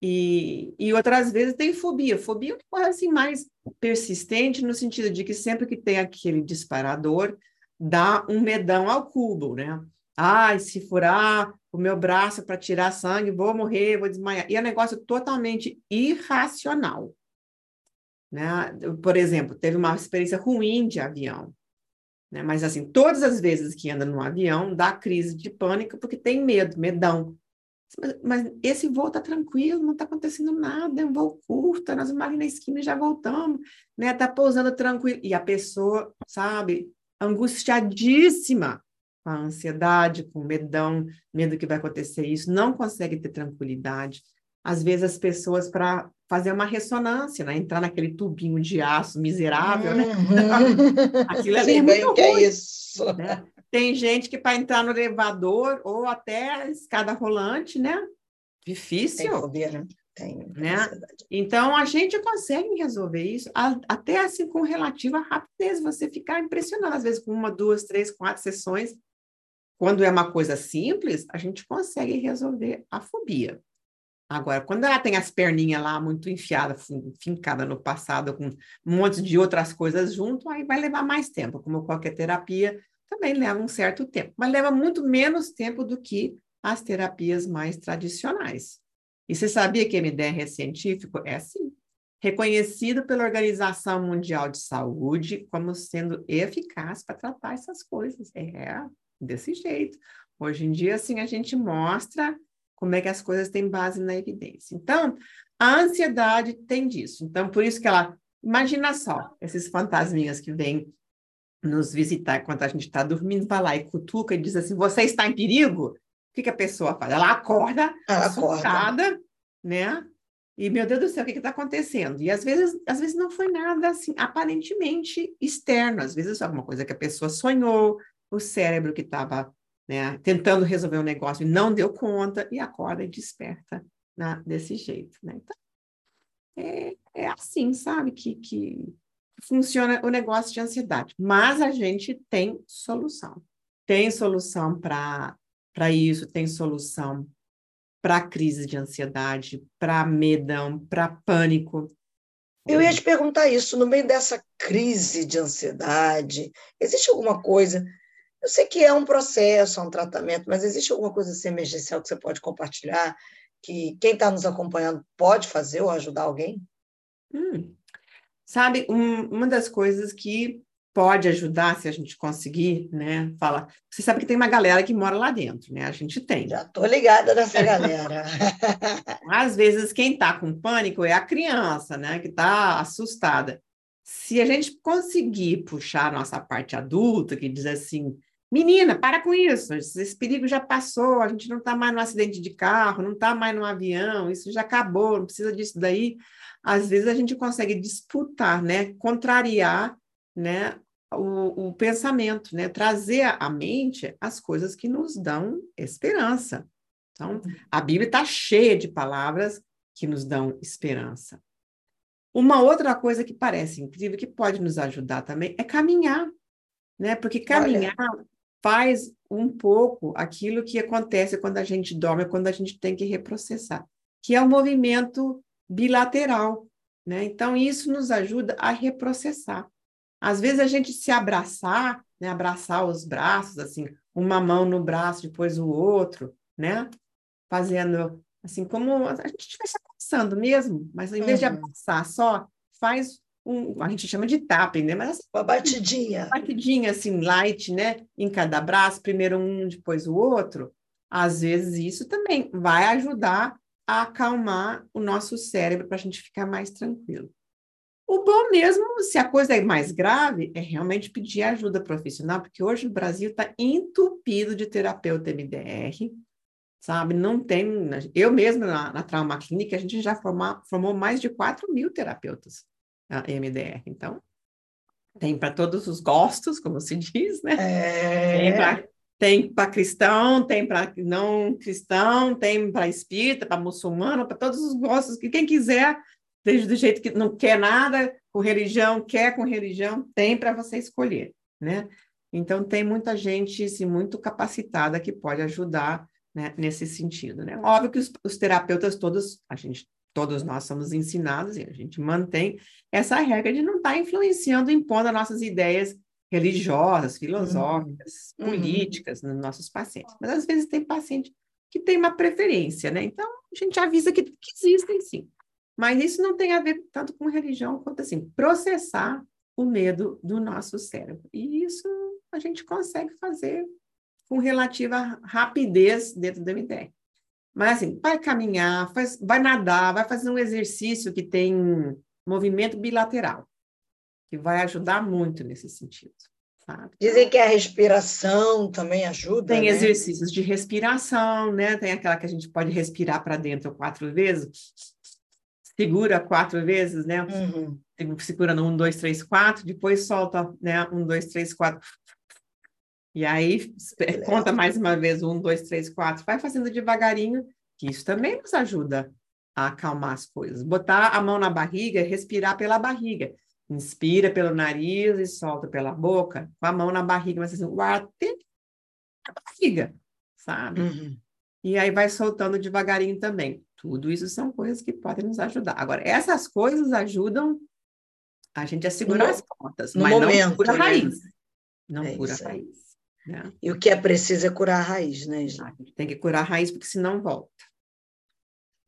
E, 0.00 0.74
e 0.78 0.92
outras 0.92 1.30
vezes 1.30 1.54
tem 1.54 1.72
fobia. 1.74 2.18
Fobia 2.18 2.54
é 2.54 2.58
coisa 2.68 2.88
assim 2.88 3.08
mais 3.08 3.46
persistente, 3.78 4.64
no 4.64 4.74
sentido 4.74 5.10
de 5.10 5.22
que 5.22 5.34
sempre 5.34 5.66
que 5.66 5.76
tem 5.76 5.98
aquele 5.98 6.40
disparador, 6.42 7.36
dá 7.78 8.26
um 8.28 8.40
medão 8.40 8.90
ao 8.90 9.06
cubo, 9.06 9.54
né? 9.54 9.80
Ai, 10.16 10.58
se 10.58 10.88
furar 10.88 11.54
o 11.70 11.78
meu 11.78 11.96
braço 11.96 12.44
para 12.44 12.56
tirar 12.56 12.90
sangue, 12.90 13.30
vou 13.30 13.54
morrer, 13.54 13.98
vou 13.98 14.08
desmaiar. 14.08 14.50
E 14.50 14.56
é 14.56 14.60
um 14.60 14.64
negócio 14.64 14.98
totalmente 14.98 15.80
irracional. 15.90 17.14
Né? 18.30 18.72
Por 19.02 19.16
exemplo, 19.16 19.54
teve 19.54 19.76
uma 19.76 19.94
experiência 19.94 20.38
ruim 20.38 20.88
de 20.88 21.00
avião. 21.00 21.54
Né? 22.30 22.42
Mas, 22.42 22.64
assim, 22.64 22.90
todas 22.90 23.22
as 23.22 23.40
vezes 23.40 23.74
que 23.74 23.90
anda 23.90 24.04
no 24.04 24.20
avião, 24.20 24.74
dá 24.74 24.92
crise 24.92 25.36
de 25.36 25.50
pânico 25.50 25.98
porque 25.98 26.16
tem 26.16 26.44
medo, 26.44 26.78
medão. 26.78 27.36
Mas, 28.22 28.50
esse 28.62 28.88
voo 28.88 29.08
está 29.08 29.20
tranquilo, 29.20 29.82
não 29.82 29.92
está 29.92 30.04
acontecendo 30.04 30.52
nada, 30.52 31.00
é 31.00 31.04
um 31.04 31.12
voo 31.12 31.40
curto, 31.46 31.94
nós 31.94 32.08
vamos 32.08 32.22
ali 32.22 32.36
na 32.36 32.44
esquina 32.44 32.80
e 32.80 32.82
já 32.82 32.94
voltamos, 32.94 33.60
né? 33.96 34.10
Está 34.10 34.26
pousando 34.28 34.74
tranquilo. 34.74 35.20
E 35.22 35.34
a 35.34 35.40
pessoa, 35.40 36.14
sabe, 36.26 36.90
angustiadíssima 37.20 38.82
com 39.22 39.30
a 39.30 39.38
ansiedade, 39.38 40.24
com 40.24 40.40
o 40.40 40.44
medão, 40.44 41.06
medo 41.32 41.56
que 41.56 41.66
vai 41.66 41.76
acontecer 41.76 42.26
isso, 42.26 42.52
não 42.52 42.72
consegue 42.72 43.16
ter 43.16 43.28
tranquilidade. 43.28 44.22
Às 44.64 44.82
vezes 44.82 45.04
as 45.04 45.18
pessoas 45.18 45.68
para 45.68 46.10
fazer 46.28 46.52
uma 46.52 46.64
ressonância, 46.64 47.44
né? 47.44 47.56
entrar 47.56 47.80
naquele 47.80 48.14
tubinho 48.14 48.60
de 48.60 48.80
aço 48.80 49.20
miserável, 49.20 49.94
né? 49.94 50.06
Uhum. 50.06 51.22
Aquilo 51.28 51.56
é 51.56 51.82
muito 51.82 52.14
que 52.14 52.22
ruim, 52.22 52.42
é 52.42 52.48
isso. 52.48 53.12
Né? 53.14 53.44
Tem 53.72 53.94
gente 53.94 54.28
que 54.28 54.36
para 54.36 54.54
entrar 54.54 54.84
no 54.84 54.90
elevador 54.90 55.80
ou 55.82 56.06
até 56.06 56.70
escada 56.70 57.12
rolante, 57.12 57.78
né? 57.78 58.06
Difícil. 58.66 59.30
Tem 59.30 59.40
fobia, 59.40 59.70
né? 59.70 59.86
Tem, 60.14 60.46
né? 60.50 60.76
Então, 61.30 61.74
a 61.74 61.86
gente 61.86 62.20
consegue 62.20 62.74
resolver 62.74 63.24
isso 63.24 63.50
até 63.88 64.20
assim 64.20 64.46
com 64.46 64.60
relativa 64.60 65.20
rapidez. 65.20 65.82
Você 65.82 66.10
ficar 66.10 66.38
impressionado, 66.38 66.94
às 66.94 67.02
vezes, 67.02 67.24
com 67.24 67.32
uma, 67.32 67.50
duas, 67.50 67.84
três, 67.84 68.10
quatro 68.10 68.42
sessões. 68.42 68.94
Quando 69.78 70.04
é 70.04 70.10
uma 70.10 70.30
coisa 70.30 70.54
simples, 70.54 71.24
a 71.30 71.38
gente 71.38 71.66
consegue 71.66 72.18
resolver 72.18 72.84
a 72.90 73.00
fobia. 73.00 73.58
Agora, 74.28 74.60
quando 74.60 74.84
ela 74.84 74.98
tem 74.98 75.16
as 75.16 75.30
perninhas 75.30 75.82
lá 75.82 75.98
muito 75.98 76.28
enfiadas, 76.28 76.88
fincada 77.20 77.64
no 77.64 77.80
passado, 77.80 78.34
com 78.36 78.48
um 78.48 78.96
monte 78.96 79.22
de 79.22 79.38
outras 79.38 79.72
coisas 79.72 80.14
junto, 80.14 80.48
aí 80.50 80.62
vai 80.62 80.78
levar 80.78 81.02
mais 81.02 81.30
tempo. 81.30 81.58
Como 81.60 81.84
qualquer 81.84 82.14
terapia, 82.14 82.78
também 83.12 83.34
leva 83.34 83.60
um 83.60 83.68
certo 83.68 84.06
tempo, 84.06 84.32
mas 84.38 84.50
leva 84.50 84.70
muito 84.70 85.04
menos 85.04 85.50
tempo 85.50 85.84
do 85.84 86.00
que 86.00 86.34
as 86.62 86.80
terapias 86.80 87.46
mais 87.46 87.76
tradicionais. 87.76 88.80
E 89.28 89.34
você 89.34 89.48
sabia 89.48 89.86
que 89.86 90.00
MDR 90.00 90.40
é 90.40 90.46
científico? 90.46 91.20
É 91.26 91.38
sim. 91.38 91.72
Reconhecido 92.22 93.04
pela 93.04 93.24
Organização 93.24 94.02
Mundial 94.02 94.48
de 94.48 94.58
Saúde 94.58 95.46
como 95.50 95.74
sendo 95.74 96.24
eficaz 96.26 97.04
para 97.04 97.16
tratar 97.16 97.52
essas 97.52 97.82
coisas. 97.82 98.30
É 98.34 98.82
desse 99.20 99.54
jeito. 99.54 99.98
Hoje 100.38 100.64
em 100.64 100.72
dia, 100.72 100.94
assim, 100.94 101.20
a 101.20 101.26
gente 101.26 101.54
mostra 101.54 102.36
como 102.74 102.94
é 102.94 103.00
que 103.00 103.08
as 103.08 103.20
coisas 103.20 103.48
têm 103.48 103.68
base 103.68 104.00
na 104.00 104.16
evidência. 104.16 104.74
Então, 104.74 105.16
a 105.58 105.80
ansiedade 105.80 106.54
tem 106.54 106.88
disso. 106.88 107.24
Então, 107.24 107.50
por 107.50 107.62
isso 107.62 107.80
que 107.80 107.88
ela. 107.88 108.16
Imagina 108.42 108.92
só, 108.92 109.36
esses 109.40 109.68
fantasminhas 109.68 110.40
que 110.40 110.52
vêm 110.52 110.92
nos 111.62 111.92
visitar 111.92 112.40
quando 112.44 112.62
a 112.62 112.68
gente 112.68 112.86
está 112.86 113.02
dormindo, 113.02 113.46
vai 113.46 113.62
lá 113.62 113.76
e 113.76 113.84
cutuca 113.84 114.34
e 114.34 114.38
diz 114.38 114.56
assim: 114.56 114.74
Você 114.74 115.02
está 115.02 115.26
em 115.26 115.34
perigo? 115.34 115.88
O 115.88 116.34
que, 116.34 116.42
que 116.42 116.50
a 116.50 116.54
pessoa 116.54 116.96
faz? 116.98 117.12
Ela 117.12 117.30
acorda, 117.30 117.94
Ela 118.08 118.26
assustada, 118.26 119.02
acorda. 119.04 119.20
né? 119.62 120.04
E, 120.56 120.68
meu 120.68 120.86
Deus 120.86 121.00
do 121.00 121.08
céu, 121.08 121.22
o 121.22 121.26
que 121.26 121.32
está 121.32 121.48
acontecendo? 121.48 122.20
E 122.20 122.30
às 122.30 122.44
vezes, 122.44 122.78
às 122.86 123.00
vezes 123.00 123.16
não 123.16 123.30
foi 123.30 123.48
nada 123.48 123.88
assim, 123.88 124.14
aparentemente 124.18 125.34
externo, 125.40 126.02
às 126.02 126.14
vezes 126.14 126.40
é 126.40 126.44
alguma 126.44 126.62
coisa 126.62 126.84
que 126.84 126.92
a 126.92 126.96
pessoa 126.96 127.28
sonhou, 127.28 127.98
o 128.30 128.38
cérebro 128.38 128.92
que 128.92 129.00
estava 129.00 129.54
né, 129.88 130.18
tentando 130.18 130.64
resolver 130.64 130.98
um 130.98 131.02
negócio 131.02 131.42
e 131.42 131.48
não 131.48 131.72
deu 131.72 131.92
conta, 131.92 132.48
e 132.52 132.58
acorda 132.58 133.02
e 133.02 133.08
desperta 133.08 133.84
né, 134.16 134.42
desse 134.46 134.76
jeito. 134.76 135.16
Né? 135.22 135.34
Então, 135.36 135.56
é, 136.56 136.96
é 137.14 137.26
assim, 137.28 137.72
sabe, 137.72 138.12
que, 138.12 138.34
que 138.36 138.94
funciona 139.42 140.00
o 140.04 140.08
negócio 140.08 140.52
de 140.52 140.60
ansiedade. 140.60 141.14
Mas 141.18 141.60
a 141.60 141.70
gente 141.70 142.20
tem 142.28 142.62
solução. 142.66 143.42
Tem 143.86 144.10
solução 144.10 144.78
para 144.78 145.36
isso, 145.90 146.26
tem 146.26 146.46
solução 146.46 147.26
para 148.00 148.20
crise 148.20 148.66
de 148.66 148.76
ansiedade, 148.76 149.62
para 149.78 150.04
medão, 150.04 150.78
para 150.78 151.20
pânico. 151.24 151.88
Eu 152.66 152.80
ia 152.80 152.92
te 152.92 153.02
perguntar 153.02 153.48
isso, 153.48 153.76
no 153.76 153.86
meio 153.86 154.06
dessa 154.06 154.42
crise 154.58 155.24
de 155.24 155.38
ansiedade, 155.38 156.52
existe 156.80 157.10
alguma 157.10 157.42
coisa? 157.42 157.84
Eu 158.40 158.48
sei 158.48 158.66
que 158.66 158.84
é 158.84 158.92
um 158.92 159.04
processo, 159.04 159.78
é 159.78 159.82
um 159.82 159.90
tratamento, 159.90 160.44
mas 160.46 160.64
existe 160.64 160.92
alguma 160.92 161.12
coisa 161.12 161.30
assim, 161.30 161.48
emergencial 161.48 162.02
que 162.02 162.08
você 162.08 162.16
pode 162.16 162.40
compartilhar, 162.40 163.16
que 163.62 163.96
quem 164.00 164.14
está 164.14 164.30
nos 164.30 164.44
acompanhando 164.44 165.04
pode 165.16 165.46
fazer 165.46 165.80
ou 165.80 165.90
ajudar 165.90 166.22
alguém? 166.22 166.60
Hum. 167.32 167.74
Sabe, 168.52 168.84
um, 168.86 169.28
uma 169.28 169.46
das 169.46 169.66
coisas 169.66 170.12
que 170.12 170.60
pode 170.92 171.26
ajudar 171.26 171.80
se 171.80 171.88
a 171.88 171.90
gente 171.90 172.18
conseguir, 172.18 172.86
né? 172.92 173.32
Fala, 173.40 173.66
você 173.90 174.02
sabe 174.02 174.20
que 174.20 174.26
tem 174.26 174.36
uma 174.36 174.46
galera 174.46 174.82
que 174.82 174.92
mora 174.92 175.16
lá 175.16 175.30
dentro, 175.30 175.72
né? 175.72 175.86
A 175.86 175.90
gente 175.90 176.20
tem. 176.20 176.46
Já 176.46 176.62
tô 176.62 176.84
ligada 176.84 177.34
nessa 177.34 177.62
galera. 177.62 178.26
Às 179.26 179.56
vezes 179.56 179.90
quem 179.90 180.12
está 180.12 180.34
com 180.34 180.52
pânico 180.52 181.02
é 181.02 181.12
a 181.12 181.22
criança, 181.22 181.96
né? 181.96 182.18
Que 182.18 182.28
está 182.28 182.78
assustada. 182.78 183.58
Se 184.04 184.38
a 184.38 184.44
gente 184.44 184.78
conseguir 184.82 185.64
puxar 185.64 186.08
a 186.08 186.18
nossa 186.18 186.38
parte 186.38 186.76
adulta, 186.76 187.38
que 187.38 187.48
diz 187.48 187.64
assim, 187.64 188.14
menina, 188.52 188.94
para 188.94 189.22
com 189.22 189.32
isso, 189.32 189.72
esse 189.72 190.14
perigo 190.14 190.46
já 190.46 190.60
passou, 190.60 191.22
a 191.22 191.28
gente 191.28 191.48
não 191.48 191.56
está 191.56 191.74
mais 191.74 191.94
no 191.94 192.00
acidente 192.00 192.38
de 192.38 192.50
carro, 192.50 193.02
não 193.02 193.12
está 193.12 193.34
mais 193.34 193.56
no 193.56 193.64
avião, 193.64 194.30
isso 194.30 194.52
já 194.52 194.60
acabou, 194.60 195.20
não 195.20 195.24
precisa 195.24 195.50
disso 195.50 195.80
daí. 195.80 196.18
Às 196.62 196.88
vezes 196.88 197.08
a 197.08 197.14
gente 197.14 197.34
consegue 197.34 197.74
disputar, 197.74 198.62
né? 198.62 198.94
Contrariar 198.94 199.98
né, 200.34 200.80
o, 201.12 201.68
o 201.68 201.72
pensamento, 201.72 202.54
né? 202.54 202.68
trazer 202.68 203.22
à 203.22 203.50
mente 203.50 204.16
as 204.20 204.40
coisas 204.40 204.74
que 204.74 204.88
nos 204.88 205.16
dão 205.16 205.60
esperança. 205.76 206.66
Então, 207.12 207.40
a 207.70 207.80
Bíblia 207.80 208.06
está 208.06 208.24
cheia 208.24 208.76
de 208.76 208.88
palavras 208.88 209.62
que 209.94 210.06
nos 210.06 210.24
dão 210.24 210.58
esperança. 210.62 211.42
Uma 212.34 212.62
outra 212.62 212.94
coisa 212.94 213.22
que 213.22 213.34
parece 213.34 213.82
incrível, 213.82 214.16
que 214.16 214.26
pode 214.26 214.60
nos 214.60 214.78
ajudar 214.78 215.22
também, 215.22 215.54
é 215.58 215.64
caminhar, 215.64 216.26
né? 216.98 217.14
Porque 217.14 217.40
caminhar 217.40 217.94
Olha. 217.98 218.26
faz 218.62 219.12
um 219.30 219.50
pouco 219.50 220.14
aquilo 220.16 220.64
que 220.64 220.78
acontece 220.78 221.36
quando 221.36 221.58
a 221.58 221.64
gente 221.64 221.94
dorme, 221.94 222.26
quando 222.26 222.46
a 222.46 222.52
gente 222.52 222.78
tem 222.78 222.96
que 222.96 223.04
reprocessar, 223.04 223.86
que 224.22 224.34
é 224.34 224.40
o 224.40 224.48
movimento 224.48 225.44
bilateral, 225.72 226.66
né? 227.06 227.24
Então, 227.24 227.56
isso 227.56 227.92
nos 227.92 228.10
ajuda 228.10 228.56
a 228.58 228.70
reprocessar. 228.70 229.68
Às 230.20 230.40
vezes 230.40 230.60
a 230.60 230.66
gente 230.66 230.92
se 230.92 231.10
abraçar, 231.10 232.04
né, 232.20 232.28
abraçar 232.28 232.84
os 232.84 233.04
braços, 233.04 233.58
assim, 233.58 233.88
uma 234.14 234.40
mão 234.40 234.64
no 234.64 234.82
braço, 234.82 235.22
depois 235.22 235.58
o 235.58 235.66
outro, 235.66 236.34
né? 236.56 236.88
Fazendo 237.50 238.22
assim, 238.44 238.64
como 238.64 239.06
a 239.06 239.14
gente 239.26 239.40
estivesse 239.40 239.76
abraçando 239.84 240.36
mesmo, 240.36 240.90
mas 240.92 241.12
em 241.12 241.22
vez 241.22 241.38
de 241.38 241.46
uhum. 241.46 241.52
abraçar 241.52 242.06
só, 242.06 242.46
faz 242.80 243.20
um, 243.44 243.82
a 243.82 243.88
gente 243.88 244.06
chama 244.06 244.26
de 244.26 244.38
tapping, 244.38 244.82
né? 244.82 244.94
Mas 244.94 245.10
assim, 245.10 245.22
uma 245.34 245.42
batidinha. 245.42 246.26
Uma 246.26 246.40
batidinha, 246.40 246.90
assim, 246.90 247.20
light, 247.20 247.72
né? 247.72 248.06
Em 248.16 248.30
cada 248.30 248.60
braço, 248.60 249.02
primeiro 249.02 249.38
um, 249.38 249.66
depois 249.66 250.06
o 250.06 250.14
outro. 250.14 250.72
Às 251.10 251.42
vezes 251.42 251.78
isso 251.78 252.08
também 252.08 252.50
vai 252.52 252.84
ajudar 252.96 253.56
a 253.86 254.02
acalmar 254.02 254.86
o 254.92 255.00
nosso 255.00 255.36
cérebro 255.36 255.88
para 255.88 255.96
a 255.96 256.00
gente 256.00 256.20
ficar 256.20 256.46
mais 256.46 256.70
tranquilo. 256.70 257.30
O 258.06 258.24
bom 258.24 258.50
mesmo, 258.50 259.00
se 259.00 259.16
a 259.16 259.28
coisa 259.28 259.56
é 259.56 259.60
mais 259.62 259.90
grave, 259.90 260.52
é 260.54 260.60
realmente 260.60 261.10
pedir 261.10 261.42
ajuda 261.42 261.82
profissional, 261.82 262.42
porque 262.42 262.62
hoje 262.62 262.86
o 262.86 262.90
Brasil 262.90 263.30
está 263.30 263.54
entupido 263.58 264.54
de 264.54 264.66
terapeuta 264.66 265.30
MDR, 265.30 266.10
sabe? 266.80 267.14
Não 267.14 267.40
tem. 267.42 267.66
Eu 268.14 268.32
mesmo, 268.32 268.66
na, 268.66 268.92
na 268.92 269.02
Trauma 269.02 269.38
Clínica, 269.38 269.76
a 269.76 269.78
gente 269.78 270.02
já 270.02 270.14
formou 270.14 270.92
mais 270.92 271.20
de 271.20 271.30
4 271.30 271.72
mil 271.72 271.90
terapeutas 271.90 272.64
a 273.08 273.20
MDR. 273.20 273.82
Então, 273.86 274.20
tem 275.18 275.38
para 275.38 275.52
todos 275.52 275.86
os 275.86 276.00
gostos, 276.00 276.58
como 276.58 276.80
se 276.80 276.96
diz, 276.96 277.42
né? 277.42 277.54
É... 277.58 278.38
Tem 278.38 278.54
para 278.54 278.91
cristão, 279.70 280.44
tem 280.46 280.66
para 280.66 280.92
não 280.96 281.56
cristão, 281.56 282.34
tem 282.34 282.70
para 282.72 282.88
espírita, 282.88 283.46
para 283.46 283.60
muçulmano, 283.60 284.26
para 284.26 284.36
todos 284.36 284.58
os 284.60 284.74
gostos, 284.74 285.16
que 285.16 285.28
quem 285.28 285.46
quiser 285.46 285.96
desde 286.44 286.66
do 286.66 286.76
jeito 286.76 287.00
que 287.00 287.10
não 287.10 287.34
quer 287.36 287.58
nada 287.58 288.14
com 288.32 288.40
religião, 288.40 289.00
quer 289.00 289.36
com 289.36 289.44
religião, 289.44 290.08
tem 290.14 290.36
para 290.36 290.52
você 290.52 290.78
escolher, 290.78 291.32
né? 291.60 291.88
Então, 292.32 292.64
tem 292.64 292.82
muita 292.82 293.16
gente 293.16 293.62
assim, 293.64 293.84
muito 293.84 294.18
capacitada 294.18 294.98
que 294.98 295.12
pode 295.12 295.42
ajudar 295.42 296.08
né, 296.34 296.54
nesse 296.56 296.86
sentido, 296.86 297.44
né? 297.44 297.58
Óbvio 297.62 297.90
que 297.90 297.98
os, 297.98 298.10
os, 298.24 298.38
terapeutas 298.38 298.96
todos, 298.96 299.40
a 299.48 299.54
gente, 299.54 299.86
todos 300.14 300.42
nós 300.42 300.64
somos 300.64 300.92
ensinados 300.92 301.56
e 301.56 301.62
a 301.62 301.72
gente 301.72 302.00
mantém 302.00 302.58
essa 302.90 303.16
regra 303.16 303.52
de 303.52 303.60
não 303.60 303.76
estar 303.76 303.92
tá 303.92 303.98
influenciando, 303.98 304.70
impondo 304.70 305.08
as 305.08 305.14
nossas 305.14 305.42
ideias 305.42 305.94
religiosas, 306.32 307.18
filosóficas, 307.18 308.34
uhum. 308.38 308.46
políticas 308.46 309.20
nos 309.20 309.36
nossos 309.36 309.68
pacientes. 309.68 310.14
Mas, 310.18 310.30
às 310.30 310.46
vezes, 310.46 310.64
tem 310.64 310.82
paciente 310.82 311.30
que 311.70 311.78
tem 311.78 311.98
uma 311.98 312.16
preferência, 312.16 312.90
né? 312.90 313.02
Então, 313.02 313.28
a 313.28 313.54
gente 313.54 313.78
avisa 313.78 314.10
que, 314.10 314.22
que 314.22 314.52
existem, 314.56 314.98
sim. 315.02 315.28
Mas 315.76 316.02
isso 316.02 316.22
não 316.22 316.34
tem 316.34 316.52
a 316.52 316.62
ver 316.62 316.82
tanto 316.90 317.12
com 317.12 317.28
religião 317.28 317.82
quanto 317.82 318.00
assim, 318.00 318.30
processar 318.34 319.22
o 319.54 319.64
medo 319.66 320.18
do 320.22 320.40
nosso 320.40 320.78
cérebro. 320.78 321.28
E 321.32 321.64
isso 321.64 321.86
a 322.32 322.38
gente 322.38 322.64
consegue 322.64 323.12
fazer 323.18 323.66
com 324.26 324.38
relativa 324.38 325.20
rapidez 325.24 326.14
dentro 326.14 326.42
do 326.42 326.50
MDR. 326.50 326.90
Mas 327.54 327.76
assim, 327.76 328.00
vai 328.02 328.18
caminhar, 328.18 328.90
faz, 328.94 329.18
vai 329.20 329.38
nadar, 329.38 329.92
vai 329.92 330.08
fazer 330.08 330.30
um 330.30 330.38
exercício 330.38 331.12
que 331.12 331.22
tem 331.22 331.54
movimento 332.26 332.78
bilateral, 332.78 333.46
que 334.32 334.38
vai 334.38 334.62
ajudar 334.62 335.06
muito 335.06 335.44
nesse 335.44 335.68
sentido. 335.68 336.14
Sabe? 336.64 336.90
Dizem 336.98 337.28
que 337.28 337.36
a 337.36 337.46
respiração 337.46 338.70
também 338.70 339.04
ajuda. 339.04 339.48
Tem 339.48 339.62
né? 339.62 339.66
exercícios 339.66 340.32
de 340.32 340.40
respiração, 340.40 341.52
né? 341.52 341.76
Tem 341.76 341.92
aquela 341.92 342.16
que 342.16 342.24
a 342.24 342.28
gente 342.28 342.48
pode 342.48 342.70
respirar 342.70 343.22
para 343.22 343.36
dentro 343.36 343.74
quatro 343.74 344.10
vezes 344.10 344.72
segura 345.76 346.20
quatro 346.20 346.64
vezes, 346.64 347.04
né? 347.04 347.22
Uhum. 347.22 347.78
Segura 348.18 348.54
no 348.54 348.66
um, 348.66 348.76
dois, 348.76 348.96
três, 348.96 349.22
quatro, 349.22 349.66
depois 349.66 350.06
solta, 350.06 350.52
né? 350.60 350.88
Um, 350.90 351.06
dois, 351.06 351.26
três, 351.26 351.52
quatro. 351.52 351.86
E 353.14 353.26
aí 353.26 353.74
Beleza. 353.98 354.24
conta 354.24 354.52
mais 354.52 354.76
uma 354.76 354.96
vez, 354.96 355.22
um, 355.22 355.38
dois, 355.38 355.62
três, 355.62 355.90
quatro. 355.90 356.24
Vai 356.24 356.38
fazendo 356.38 356.70
devagarinho, 356.70 357.44
que 357.78 357.86
isso 357.86 358.04
também 358.04 358.40
nos 358.40 358.54
ajuda 358.54 359.12
a 359.54 359.68
acalmar 359.68 360.12
as 360.12 360.26
coisas. 360.26 360.62
Botar 360.62 361.08
a 361.08 361.22
mão 361.22 361.38
na 361.38 361.50
barriga 361.50 362.02
respirar 362.02 362.56
pela 362.56 362.78
barriga. 362.78 363.34
Inspira 363.72 364.30
pelo 364.30 364.54
nariz 364.54 365.18
e 365.18 365.26
solta 365.26 365.66
pela 365.66 365.92
boca, 365.92 366.50
com 366.60 366.66
a 366.66 366.72
mão 366.72 366.90
na 366.90 367.02
barriga, 367.02 367.40
mas 367.40 367.54
assim, 367.54 367.64
o 367.64 367.80
ar 367.80 368.02
até 368.02 368.34
a 369.26 369.32
barriga, 369.32 369.94
sabe? 370.36 370.80
Uhum. 370.80 371.16
E 371.64 371.78
aí 371.78 371.90
vai 371.90 372.08
soltando 372.08 372.58
devagarinho 372.58 373.18
também. 373.18 373.64
Tudo 373.76 374.10
isso 374.10 374.28
são 374.28 374.52
coisas 374.52 374.82
que 374.82 374.92
podem 374.92 375.26
nos 375.26 375.38
ajudar. 375.38 375.74
Agora, 375.76 376.02
essas 376.06 376.48
coisas 376.48 376.92
ajudam 376.92 377.60
a 378.54 378.66
gente 378.66 378.86
a 378.86 378.90
segurar 378.90 379.26
no, 379.26 379.30
as 379.30 379.40
pontas, 379.40 379.94
mas 379.94 380.12
momento, 380.12 380.48
não 380.48 380.56
cura 380.56 380.70
a 380.70 380.74
né? 380.74 380.78
raiz. 380.78 381.20
Não 381.88 382.02
é 382.02 382.16
cura 382.16 382.34
a 382.34 382.48
raiz. 382.48 382.82
Né? 383.26 383.52
E 383.62 383.70
o 383.70 383.78
que 383.78 383.88
é 383.88 383.96
preciso 383.96 384.46
é 384.46 384.50
curar 384.50 384.80
a 384.80 384.82
raiz, 384.82 385.26
né, 385.26 385.46
gente? 385.46 385.92
Tem 385.94 386.06
que 386.06 386.16
curar 386.16 386.40
a 386.40 386.44
raiz, 386.44 386.70
porque 386.70 386.86
senão 386.86 387.22
volta. 387.22 387.51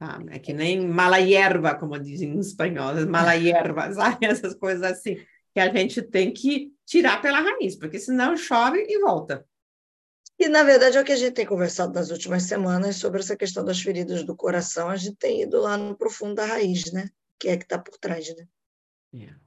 Tá? 0.04 0.22
É 0.28 0.38
que 0.38 0.52
nem 0.52 0.86
mala 0.86 1.16
hierba, 1.16 1.74
como 1.74 1.98
dizem 1.98 2.34
em 2.34 2.38
espanhol, 2.38 2.94
mala 3.06 3.32
hierba, 3.34 3.90
sabe? 3.94 4.26
Essas 4.26 4.54
coisas 4.54 4.82
assim, 4.82 5.16
que 5.54 5.60
a 5.60 5.72
gente 5.72 6.02
tem 6.02 6.30
que 6.30 6.74
tirar 6.84 7.22
pela 7.22 7.40
raiz, 7.40 7.74
porque 7.74 7.98
senão 7.98 8.36
chove 8.36 8.84
e 8.86 9.00
volta. 9.00 9.46
E, 10.38 10.46
na 10.46 10.62
verdade, 10.62 10.98
é 10.98 11.00
o 11.00 11.04
que 11.04 11.12
a 11.12 11.16
gente 11.16 11.32
tem 11.32 11.46
conversado 11.46 11.94
nas 11.94 12.10
últimas 12.10 12.42
semanas 12.42 12.96
sobre 12.96 13.20
essa 13.20 13.36
questão 13.36 13.64
das 13.64 13.80
feridas 13.80 14.24
do 14.24 14.36
coração. 14.36 14.90
A 14.90 14.96
gente 14.96 15.16
tem 15.16 15.42
ido 15.42 15.58
lá 15.60 15.78
no 15.78 15.96
profundo 15.96 16.34
da 16.34 16.44
raiz, 16.44 16.92
né? 16.92 17.08
Que 17.38 17.48
é 17.48 17.56
que 17.56 17.62
está 17.62 17.78
por 17.78 17.96
trás, 17.96 18.28
né? 18.36 18.46
Yeah. 19.14 19.40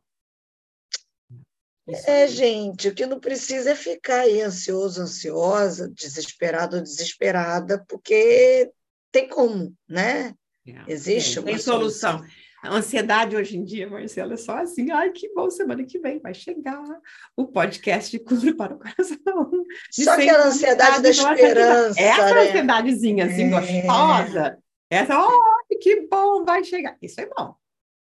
É. 1.88 2.24
é, 2.24 2.28
gente, 2.28 2.88
o 2.88 2.96
que 2.96 3.06
não 3.06 3.20
precisa 3.20 3.72
é 3.72 3.76
ficar 3.76 4.22
aí 4.22 4.42
ansioso, 4.42 5.02
ansiosa, 5.02 5.90
desesperado 5.90 6.78
ou 6.78 6.82
desesperada, 6.82 7.86
porque 7.88 8.72
tem 9.12 9.28
como, 9.28 9.76
né? 9.88 10.34
Yeah. 10.68 10.92
Existe 10.92 11.42
tem, 11.42 11.58
solução. 11.58 12.20
solução. 12.20 12.48
A 12.64 12.74
ansiedade 12.74 13.36
hoje 13.36 13.56
em 13.56 13.64
dia, 13.64 13.88
Marcela, 13.88 14.34
é 14.34 14.38
só 14.38 14.58
assim, 14.58 14.92
ai, 14.92 15.12
que 15.12 15.32
bom, 15.34 15.50
semana 15.50 15.84
que 15.84 16.00
vem 16.00 16.20
vai 16.20 16.34
chegar 16.34 16.84
o 17.36 17.46
podcast 17.46 18.12
de 18.12 18.20
cura 18.20 18.54
para 18.56 18.74
o 18.74 18.80
coração. 18.80 19.52
Só 19.92 20.18
que 20.18 20.30
a 20.30 20.48
ansiedade 20.48 21.02
da 21.02 21.10
esperança. 21.10 22.00
Essa 22.00 22.34
né? 22.34 22.42
ansiedadezinha, 22.42 23.26
assim, 23.26 23.44
é. 23.44 23.50
gostosa, 23.50 24.58
essa, 24.90 25.22
oh, 25.22 25.78
que 25.80 26.08
bom, 26.08 26.44
vai 26.44 26.64
chegar. 26.64 26.98
Isso 27.02 27.22
é 27.22 27.28
bom. 27.28 27.56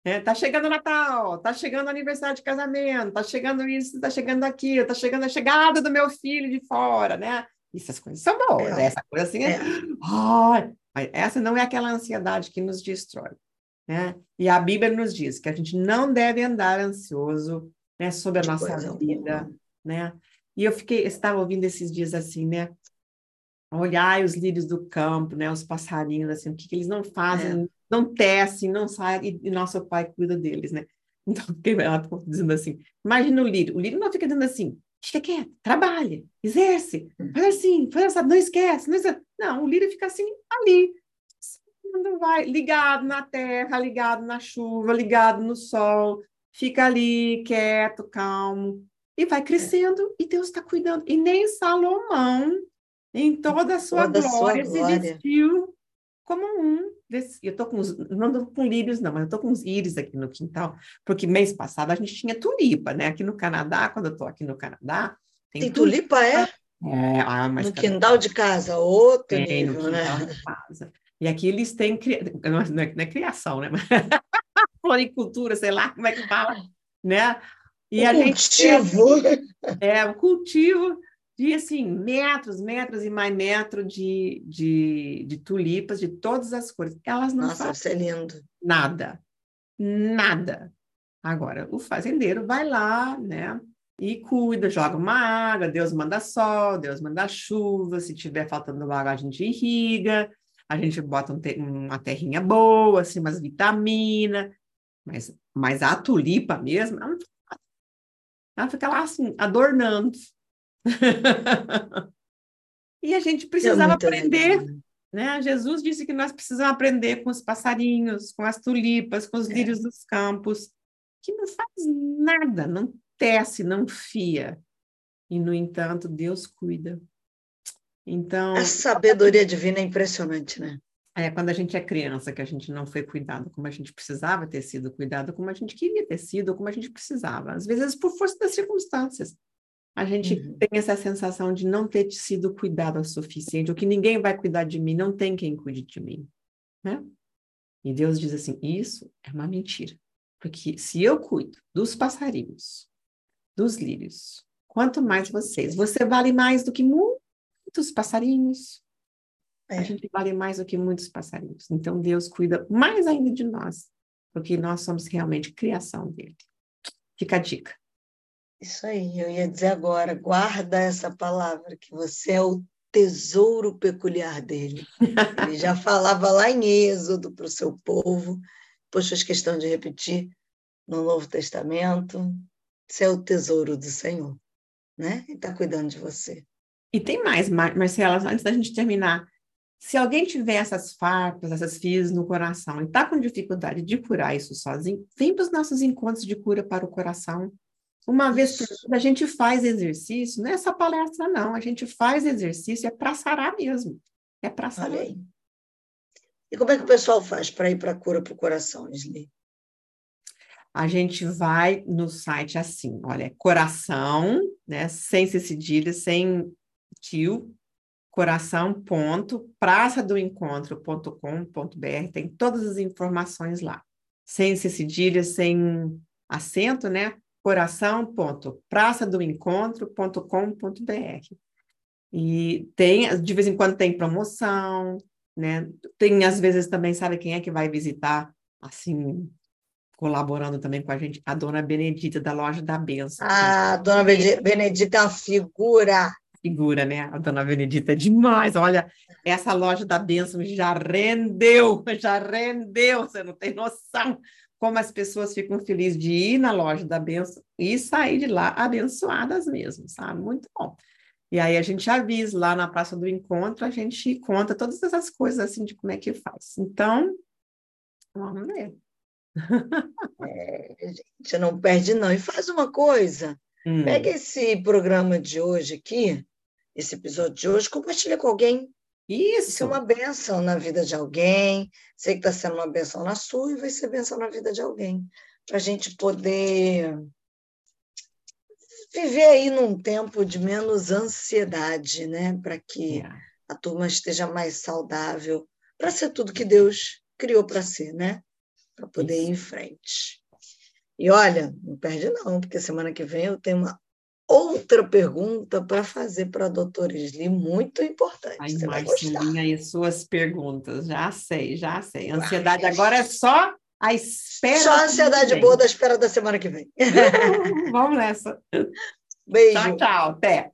É, 0.06 0.20
tá 0.20 0.36
chegando 0.36 0.66
o 0.66 0.70
Natal, 0.70 1.40
tá 1.40 1.52
chegando 1.52 1.88
o 1.88 1.90
aniversário 1.90 2.36
de 2.36 2.44
casamento, 2.44 3.12
tá 3.12 3.24
chegando 3.24 3.68
isso, 3.68 4.00
tá 4.00 4.10
chegando 4.10 4.44
aquilo, 4.44 4.86
tá 4.86 4.94
chegando 4.94 5.24
a 5.24 5.30
chegada 5.30 5.82
do 5.82 5.90
meu 5.90 6.10
filho 6.10 6.50
de 6.50 6.66
fora, 6.68 7.18
né? 7.18 7.46
Essas 7.76 8.00
coisas 8.00 8.24
são 8.24 8.38
boas, 8.38 8.68
é. 8.68 8.76
né? 8.76 8.86
Essa 8.86 9.04
coisa 9.10 9.28
assim 9.28 9.44
é. 9.44 9.54
é. 9.54 9.60
Oh, 10.02 10.76
mas 10.96 11.10
essa 11.12 11.42
não 11.42 11.58
é 11.58 11.62
aquela 11.62 11.92
ansiedade 11.92 12.52
que 12.52 12.62
nos 12.62 12.82
destrói. 12.82 13.32
né? 13.86 14.16
E 14.40 14.48
a 14.48 14.60
Bíblia 14.60 14.92
nos 14.92 15.14
diz 15.14 15.38
que 15.38 15.50
a 15.50 15.52
gente 15.52 15.78
não 15.78 16.12
deve 16.12 16.42
andar 16.42 16.80
ansioso, 16.80 17.70
né, 18.00 18.10
sobre 18.12 18.40
a 18.40 18.44
nossa 18.44 18.98
vida, 18.98 19.50
né? 19.84 20.14
E 20.58 20.64
eu 20.64 20.72
fiquei, 20.72 21.06
estava 21.06 21.40
ouvindo 21.40 21.66
esses 21.66 21.92
dias 21.92 22.14
assim, 22.14 22.46
né? 22.46 22.70
Olhar 23.72 24.24
os 24.24 24.36
lírios 24.36 24.66
do 24.66 24.86
campo, 24.86 25.36
né? 25.36 25.52
Os 25.52 25.64
passarinhos, 25.64 26.30
assim, 26.30 26.50
o 26.50 26.56
que, 26.56 26.68
que 26.68 26.76
eles 26.76 26.88
não 26.88 27.04
fazem, 27.04 27.64
é. 27.64 27.68
não 27.90 28.14
tecem, 28.14 28.72
não 28.72 28.88
saem, 28.88 29.40
e, 29.44 29.48
e, 29.48 29.52
nosso 29.52 29.84
pai 29.86 30.12
cuida 30.14 30.38
deles, 30.38 30.72
né? 30.72 30.86
Então, 31.28 31.82
ela 31.82 32.04
ficou 32.04 32.24
dizendo 32.26 32.54
assim, 32.54 32.80
imagina 33.04 33.42
o 33.42 33.48
lírio, 33.48 33.76
o 33.76 33.80
lírio 33.80 33.98
não 33.98 34.12
fica 34.12 34.28
dizendo 34.28 34.44
assim, 34.44 34.78
fica 35.04 35.20
quieto, 35.20 35.52
trabalha, 35.64 36.24
exerce, 36.44 37.10
hum. 37.20 37.32
faz 37.34 37.56
assim, 37.56 37.90
faz 37.92 38.16
assim, 38.16 38.28
não 38.28 38.36
esquece, 38.36 38.90
não 38.90 38.96
esquece. 38.96 39.25
Não, 39.40 39.64
o 39.64 39.68
lírio 39.68 39.90
fica 39.92 40.06
assim, 40.06 40.26
ali, 40.50 40.94
não 41.94 42.18
vai, 42.20 42.46
ligado 42.46 43.06
na 43.06 43.22
terra, 43.22 43.80
ligado 43.80 44.26
na 44.26 44.40
chuva, 44.40 44.94
ligado 44.94 45.42
no 45.42 45.56
sol, 45.56 46.24
fica 46.54 46.86
ali 46.86 47.44
quieto, 47.46 48.04
calmo, 48.04 48.86
e 49.18 49.26
vai 49.26 49.44
crescendo, 49.44 50.14
e 50.20 50.26
Deus 50.26 50.48
está 50.48 50.62
cuidando. 50.62 51.04
E 51.08 51.18
nem 51.18 51.48
Salomão, 51.48 52.60
em 53.14 53.36
toda 53.36 53.76
a 53.76 53.80
sua, 53.80 54.04
toda 54.04 54.22
glória, 54.22 54.66
sua 54.66 54.78
glória, 54.80 55.02
se 55.02 55.14
vestiu 55.14 55.76
como 56.24 56.62
um. 56.62 56.96
Eu 57.42 57.52
estou 57.52 57.68
com 57.68 57.80
os, 57.80 57.96
não 58.10 58.28
estou 58.28 58.48
com 58.48 58.66
lírios, 58.66 59.00
não, 59.00 59.14
mas 59.14 59.22
eu 59.22 59.26
estou 59.26 59.40
com 59.40 59.52
os 59.52 59.64
íris 59.64 59.98
aqui 59.98 60.18
no 60.18 60.28
quintal, 60.28 60.76
porque 61.06 61.28
mês 61.28 61.54
passado 61.54 61.92
a 61.92 61.96
gente 61.96 62.16
tinha 62.16 62.38
tulipa, 62.38 62.94
né? 62.94 63.08
Aqui 63.08 63.24
no 63.24 63.38
Canadá, 63.38 63.88
quando 63.90 64.08
eu 64.08 64.12
estou 64.14 64.28
aqui 64.28 64.44
no 64.44 64.58
Canadá. 64.58 65.16
Tem, 65.52 65.62
tem 65.62 65.72
tulipa, 65.72 66.26
é? 66.26 66.50
É, 66.88 67.22
ah, 67.22 67.48
no 67.48 67.74
quintal 67.74 68.18
de 68.18 68.30
casa, 68.30 68.78
outro 68.78 69.38
nível, 69.38 69.84
no 69.84 69.90
né? 69.90 70.04
De 70.26 70.44
casa. 70.44 70.92
E 71.20 71.28
aqui 71.28 71.48
eles 71.48 71.74
têm, 71.74 72.00
não 72.44 72.62
é, 72.62 72.70
não 72.70 73.04
é 73.04 73.06
criação, 73.06 73.60
né? 73.60 73.70
Floricultura, 74.82 75.56
sei 75.56 75.72
lá 75.72 75.90
como 75.90 76.06
é 76.06 76.12
que 76.12 76.28
fala, 76.28 76.56
né? 77.04 77.42
E 77.92 78.04
o 78.04 78.10
a 78.10 78.14
cultivo. 78.14 79.22
Gente, 79.22 79.58
é, 79.82 80.06
o 80.06 80.14
cultivo 80.14 81.00
de, 81.38 81.54
assim, 81.54 81.90
metros, 81.90 82.62
metros 82.62 83.04
e 83.04 83.10
mais 83.10 83.34
metros 83.36 83.92
de, 83.92 84.44
de, 84.46 85.26
de 85.28 85.38
tulipas 85.38 86.00
de 86.00 86.08
todas 86.08 86.54
as 86.54 86.72
cores. 86.72 86.98
Elas 87.04 87.34
não 87.34 87.48
Nossa, 87.48 87.66
fazem 87.74 88.10
é 88.10 88.16
nada, 88.62 89.20
nada. 89.78 90.72
Agora, 91.24 91.68
o 91.72 91.80
fazendeiro 91.80 92.46
vai 92.46 92.68
lá, 92.68 93.18
né? 93.18 93.60
E 94.00 94.20
cuida, 94.20 94.70
joga 94.70 94.98
uma 94.98 95.14
água, 95.14 95.70
Deus 95.70 95.94
manda 95.94 96.20
sol, 96.20 96.78
Deus 96.78 97.00
manda 97.00 97.28
chuva, 97.30 98.00
se 98.02 98.14
tiver 98.14 98.48
faltando 98.48 98.92
água, 98.92 99.14
a 99.14 99.16
gente 99.16 99.44
irriga, 99.44 100.30
a 100.68 100.78
gente 100.78 101.02
bota 101.02 101.32
um 101.32 101.40
te 101.40 101.56
uma 101.58 101.98
terrinha 101.98 102.42
boa, 102.42 103.02
assim, 103.02 103.20
umas 103.20 103.40
vitaminas, 103.40 104.54
mas, 105.06 105.34
mas 105.54 105.82
a 105.82 105.96
tulipa 105.96 106.58
mesmo, 106.58 107.02
ela, 107.02 107.18
ela 108.58 108.70
fica 108.70 108.90
lá 108.90 109.04
assim, 109.04 109.34
adornando. 109.38 110.18
e 113.02 113.14
a 113.14 113.20
gente 113.22 113.48
precisava 113.48 113.94
é 113.94 113.96
aprender, 113.96 114.60
legal. 114.60 114.76
né? 115.14 115.42
Jesus 115.42 115.82
disse 115.82 116.06
que 116.06 116.14
nós 116.14 116.34
precisamos 116.34 116.74
aprender 116.74 117.24
com 117.24 117.30
os 117.30 117.42
passarinhos, 117.42 118.34
com 118.34 118.44
as 118.44 118.60
tulipas, 118.60 119.26
com 119.26 119.38
os 119.38 119.50
é. 119.50 119.54
lírios 119.54 119.82
dos 119.82 120.04
campos, 120.04 120.70
que 121.24 121.32
não 121.32 121.48
faz 121.48 121.88
nada, 122.20 122.68
não 122.68 122.94
tece, 123.18 123.64
não 123.64 123.88
fia. 123.88 124.60
E, 125.30 125.40
no 125.40 125.54
entanto, 125.54 126.08
Deus 126.08 126.46
cuida. 126.46 127.02
Então. 128.06 128.56
A 128.56 128.64
sabedoria 128.64 129.46
divina 129.46 129.80
é 129.80 129.82
impressionante, 129.82 130.60
né? 130.60 130.80
É 131.18 131.32
quando 131.32 131.50
a 131.50 131.54
gente 131.54 131.78
é 131.78 131.82
criança, 131.82 132.34
que 132.34 132.42
a 132.42 132.46
gente 132.46 132.72
não 132.72 132.86
foi 132.86 133.02
cuidado 133.02 133.50
como 133.50 133.66
a 133.68 133.72
gente 133.72 133.94
precisava 133.94 134.46
ter 134.46 134.62
sido 134.62 134.92
cuidado, 134.92 135.32
como 135.32 135.50
a 135.50 135.54
gente 135.54 135.74
queria 135.74 136.06
ter 136.06 136.18
sido, 136.18 136.54
como 136.54 136.68
a 136.68 136.72
gente 136.72 136.92
precisava. 136.92 137.54
Às 137.54 137.66
vezes, 137.66 137.96
por 137.96 138.12
força 138.18 138.38
das 138.38 138.54
circunstâncias. 138.54 139.36
A 139.96 140.04
gente 140.04 140.34
uhum. 140.34 140.58
tem 140.58 140.68
essa 140.74 140.96
sensação 140.98 141.54
de 141.54 141.66
não 141.66 141.88
ter 141.88 142.12
sido 142.12 142.54
cuidado 142.54 143.00
o 143.00 143.06
suficiente, 143.06 143.72
ou 143.72 143.76
que 143.76 143.86
ninguém 143.86 144.22
vai 144.22 144.38
cuidar 144.38 144.66
de 144.66 144.78
mim, 144.78 144.94
não 144.94 145.16
tem 145.16 145.38
quem 145.38 145.56
cuide 145.56 145.84
de 145.84 146.02
mim. 146.02 146.28
Né? 146.84 147.02
E 147.82 147.94
Deus 147.94 148.20
diz 148.20 148.34
assim: 148.34 148.60
isso 148.62 149.10
é 149.24 149.32
uma 149.32 149.48
mentira. 149.48 149.98
Porque 150.38 150.78
se 150.78 151.02
eu 151.02 151.18
cuido 151.18 151.58
dos 151.74 151.96
passarinhos, 151.96 152.90
dos 153.56 153.78
lírios, 153.78 154.46
quanto 154.68 155.02
mais 155.02 155.30
vocês, 155.30 155.76
você 155.76 156.06
vale 156.06 156.32
mais 156.32 156.64
do 156.64 156.72
que 156.72 156.84
muitos 156.84 157.92
passarinhos. 157.94 158.84
É. 159.70 159.80
A 159.80 159.84
gente 159.84 160.08
vale 160.12 160.34
mais 160.34 160.58
do 160.58 160.66
que 160.66 160.78
muitos 160.78 161.08
passarinhos. 161.08 161.70
Então, 161.72 162.00
Deus 162.00 162.28
cuida 162.28 162.68
mais 162.70 163.08
ainda 163.08 163.32
de 163.32 163.44
nós, 163.44 163.90
porque 164.34 164.58
nós 164.58 164.82
somos 164.82 165.08
realmente 165.08 165.54
criação 165.54 166.12
dele. 166.12 166.36
Fica 167.18 167.38
a 167.38 167.40
dica. 167.40 167.74
Isso 168.62 168.86
aí, 168.86 169.20
eu 169.20 169.30
ia 169.30 169.48
dizer 169.48 169.68
agora, 169.68 170.14
guarda 170.14 170.80
essa 170.80 171.16
palavra, 171.16 171.78
que 171.78 171.92
você 171.92 172.34
é 172.34 172.42
o 172.42 172.64
tesouro 172.92 173.78
peculiar 173.78 174.42
dele. 174.42 174.86
Ele 175.46 175.58
já 175.58 175.76
falava 175.76 176.32
lá 176.32 176.50
em 176.50 176.64
Êxodo 176.64 177.32
para 177.32 177.46
o 177.46 177.50
seu 177.50 177.78
povo, 177.84 178.40
depois 178.86 179.10
fez 179.10 179.24
questão 179.24 179.58
de 179.58 179.68
repetir 179.68 180.30
no 180.88 181.04
Novo 181.04 181.28
Testamento. 181.28 182.34
Você 182.88 183.04
é 183.04 183.10
o 183.10 183.22
tesouro 183.22 183.76
do 183.78 183.86
Senhor, 183.86 184.38
né? 184.98 185.26
Ele 185.28 185.38
está 185.38 185.54
cuidando 185.54 185.90
de 185.90 186.00
você. 186.00 186.46
E 186.94 187.00
tem 187.00 187.22
mais, 187.24 187.50
Marcela, 187.50 188.18
antes 188.30 188.44
da 188.44 188.54
gente 188.54 188.74
terminar. 188.74 189.28
Se 189.78 189.98
alguém 189.98 190.26
tiver 190.26 190.56
essas 190.56 190.94
farpas, 190.94 191.52
essas 191.52 191.78
fias 191.78 192.10
no 192.10 192.26
coração 192.26 192.82
e 192.82 192.86
está 192.86 193.06
com 193.06 193.20
dificuldade 193.20 193.82
de 193.82 193.98
curar 193.98 194.36
isso 194.36 194.56
sozinho, 194.56 195.06
vem 195.18 195.36
para 195.36 195.44
os 195.44 195.52
nossos 195.52 195.82
encontros 195.82 196.26
de 196.26 196.36
cura 196.36 196.64
para 196.64 196.86
o 196.86 196.90
coração. 196.90 197.52
Uma 198.08 198.32
vez 198.32 198.58
por 198.58 198.68
semana 198.68 198.96
a 198.96 199.00
gente 199.00 199.28
faz 199.28 199.64
exercício, 199.64 200.42
não 200.42 200.50
é 200.50 200.54
essa 200.54 200.72
palestra, 200.72 201.28
não. 201.28 201.54
A 201.54 201.60
gente 201.60 201.86
faz 201.86 202.26
exercício, 202.26 202.88
é 202.88 202.92
para 202.92 203.14
sarar 203.14 203.56
mesmo. 203.58 204.00
É 204.42 204.50
para 204.50 204.72
sarar. 204.72 205.06
E 206.52 206.58
como 206.58 206.72
é 206.72 206.78
que 206.78 206.84
o 206.84 206.88
pessoal 206.88 207.22
faz 207.22 207.50
para 207.50 207.70
ir 207.70 207.78
para 207.78 207.92
a 207.92 207.96
cura 207.96 208.22
para 208.22 208.34
o 208.34 208.38
coração, 208.38 208.90
Isli? 208.92 209.30
A 210.76 210.88
gente 210.88 211.24
vai 211.24 211.86
no 211.88 212.10
site 212.10 212.58
assim, 212.58 213.00
olha, 213.02 213.34
coração, 213.38 214.42
né, 214.68 214.90
sem 214.90 215.26
cedilha, 215.26 215.94
sem 215.94 216.54
tio, 217.00 217.56
coração 218.12 218.74
ponto, 218.74 219.50
praça 219.58 220.04
do 220.04 220.18
encontro.com.br, 220.18 222.12
tem 222.12 222.28
todas 222.28 222.68
as 222.68 222.78
informações 222.78 223.62
lá. 223.62 223.82
Sem 224.26 224.54
cedilha, 224.58 225.24
sem 225.24 225.98
acento, 226.28 226.90
né? 226.90 227.16
Coração 227.42 228.14
ponto, 228.14 228.62
praça 228.68 229.06
do 229.06 229.22
encontro.com.br. 229.22 231.36
E 232.12 232.70
tem, 232.76 233.22
de 233.22 233.34
vez 233.34 233.48
em 233.48 233.56
quando 233.56 233.78
tem 233.78 233.96
promoção, 233.96 234.98
né? 235.38 235.70
Tem 235.98 236.26
às 236.26 236.38
vezes 236.38 236.68
também, 236.68 236.94
sabe 236.94 237.18
quem 237.18 237.34
é 237.34 237.40
que 237.40 237.52
vai 237.52 237.70
visitar 237.70 238.30
assim 238.60 239.30
colaborando 239.98 240.60
também 240.60 240.82
com 240.82 240.92
a 240.92 240.98
gente, 240.98 241.22
a 241.26 241.34
dona 241.34 241.62
Benedita, 241.62 242.20
da 242.20 242.34
Loja 242.34 242.62
da 242.62 242.78
Benção. 242.78 243.28
Ah, 243.30 243.74
a 243.74 243.78
dona 243.78 244.04
Benedita 244.04 244.98
é 244.98 245.02
uma 245.02 245.10
figura 245.10 246.12
figura, 246.46 246.86
né? 246.86 247.10
A 247.12 247.18
dona 247.18 247.44
Benedita 247.44 247.94
é 247.94 247.96
demais. 247.96 248.56
Olha, 248.56 248.92
essa 249.24 249.52
loja 249.52 249.84
da 249.84 249.98
bênção 249.98 250.44
já 250.46 250.74
rendeu, 250.74 251.84
já 251.98 252.20
rendeu. 252.20 253.02
Você 253.02 253.24
não 253.24 253.34
tem 253.34 253.52
noção 253.52 254.22
como 254.60 254.78
as 254.78 254.92
pessoas 254.92 255.34
ficam 255.34 255.60
felizes 255.60 255.98
de 255.98 256.12
ir 256.12 256.38
na 256.38 256.52
loja 256.52 256.86
da 256.86 257.00
bênção 257.00 257.44
e 257.58 257.78
sair 257.80 258.20
de 258.20 258.28
lá 258.28 258.50
abençoadas 258.50 259.48
mesmo, 259.48 259.90
sabe? 259.90 260.22
Muito 260.22 260.48
bom. 260.58 260.76
E 261.32 261.40
aí 261.40 261.58
a 261.58 261.62
gente 261.62 261.90
avisa 261.90 262.38
lá 262.38 262.56
na 262.56 262.68
Praça 262.68 262.96
do 262.96 263.08
Encontro, 263.08 263.66
a 263.66 263.70
gente 263.70 264.20
conta 264.20 264.56
todas 264.56 264.82
essas 264.82 265.10
coisas 265.10 265.40
assim 265.40 265.66
de 265.66 265.74
como 265.74 265.92
é 265.92 265.98
que 265.98 266.14
faz. 266.14 266.58
Então, 266.58 267.14
vamos 268.14 268.46
ver. 268.46 268.76
É, 270.28 270.76
gente, 270.80 271.38
não 271.38 271.60
perde 271.60 271.94
não. 271.94 272.12
E 272.12 272.18
faz 272.18 272.50
uma 272.50 272.72
coisa, 272.72 273.40
hum. 273.66 273.84
pega 273.84 274.10
esse 274.10 274.58
programa 274.64 275.20
de 275.20 275.40
hoje 275.40 275.76
aqui, 275.76 276.26
esse 276.76 276.96
episódio 276.96 277.34
de 277.34 277.50
hoje, 277.50 277.70
compartilha 277.70 278.18
com 278.18 278.28
alguém. 278.28 278.70
Isso. 279.08 279.50
Isso 279.50 279.64
é 279.64 279.66
uma 279.68 279.80
benção 279.80 280.42
na 280.42 280.58
vida 280.58 280.84
de 280.84 280.96
alguém. 280.96 281.70
Sei 281.96 282.14
que 282.14 282.20
está 282.20 282.32
sendo 282.32 282.56
uma 282.56 282.68
benção 282.68 283.04
na 283.04 283.16
sua 283.16 283.52
e 283.52 283.58
vai 283.58 283.70
ser 283.70 283.90
benção 283.90 284.18
na 284.18 284.30
vida 284.30 284.52
de 284.52 284.62
alguém. 284.62 285.08
Para 285.46 285.58
a 285.58 285.60
gente 285.60 285.96
poder 285.96 286.98
viver 288.94 289.26
aí 289.26 289.50
num 289.50 289.78
tempo 289.78 290.26
de 290.26 290.40
menos 290.40 290.92
ansiedade, 290.92 292.08
né? 292.08 292.38
Para 292.42 292.60
que. 292.60 293.02
É. 293.02 293.10
a 293.48 293.56
turma 293.56 293.86
esteja 293.86 294.26
mais 294.26 294.62
saudável, 294.62 295.48
para 295.78 295.92
ser 295.92 296.10
tudo 296.10 296.34
que 296.34 296.44
Deus 296.44 297.02
criou 297.18 297.46
para 297.46 297.62
ser, 297.62 297.94
né? 297.94 298.24
Para 298.76 298.88
poder 298.88 299.22
ir 299.22 299.30
em 299.30 299.36
frente. 299.36 300.22
E 300.98 301.10
olha, 301.12 301.54
não 301.64 301.78
perde 301.78 302.10
não, 302.10 302.40
porque 302.40 302.60
semana 302.60 302.92
que 302.92 303.04
vem 303.04 303.26
eu 303.26 303.38
tenho 303.38 303.58
uma 303.58 303.80
outra 304.28 304.84
pergunta 304.88 305.64
para 305.64 305.84
fazer 305.84 306.28
para 306.28 306.46
a 306.46 306.50
doutora 306.50 306.94
Sli, 306.98 307.30
muito 307.30 307.84
importante. 307.84 308.38
Ai, 308.40 308.54
Marcelinha, 308.66 309.46
e 309.46 309.58
suas 309.58 310.04
perguntas, 310.04 310.88
já 310.88 311.12
sei, 311.12 311.56
já 311.56 311.82
sei. 311.82 312.10
Ansiedade 312.12 312.66
agora 312.66 312.98
é 312.98 313.04
só 313.04 313.54
A 313.80 313.94
espera. 313.94 314.60
Só 314.60 314.72
a 314.72 314.84
ansiedade 314.86 315.36
boa 315.40 315.58
da 315.58 315.66
espera 315.66 315.98
da 315.98 316.10
semana 316.10 316.40
que 316.40 316.50
vem. 316.50 316.70
Vamos 317.72 317.98
nessa. 317.98 318.40
Beijo. 319.28 319.60
Tchau, 319.60 319.78
tchau. 319.78 320.10
Até. 320.12 320.52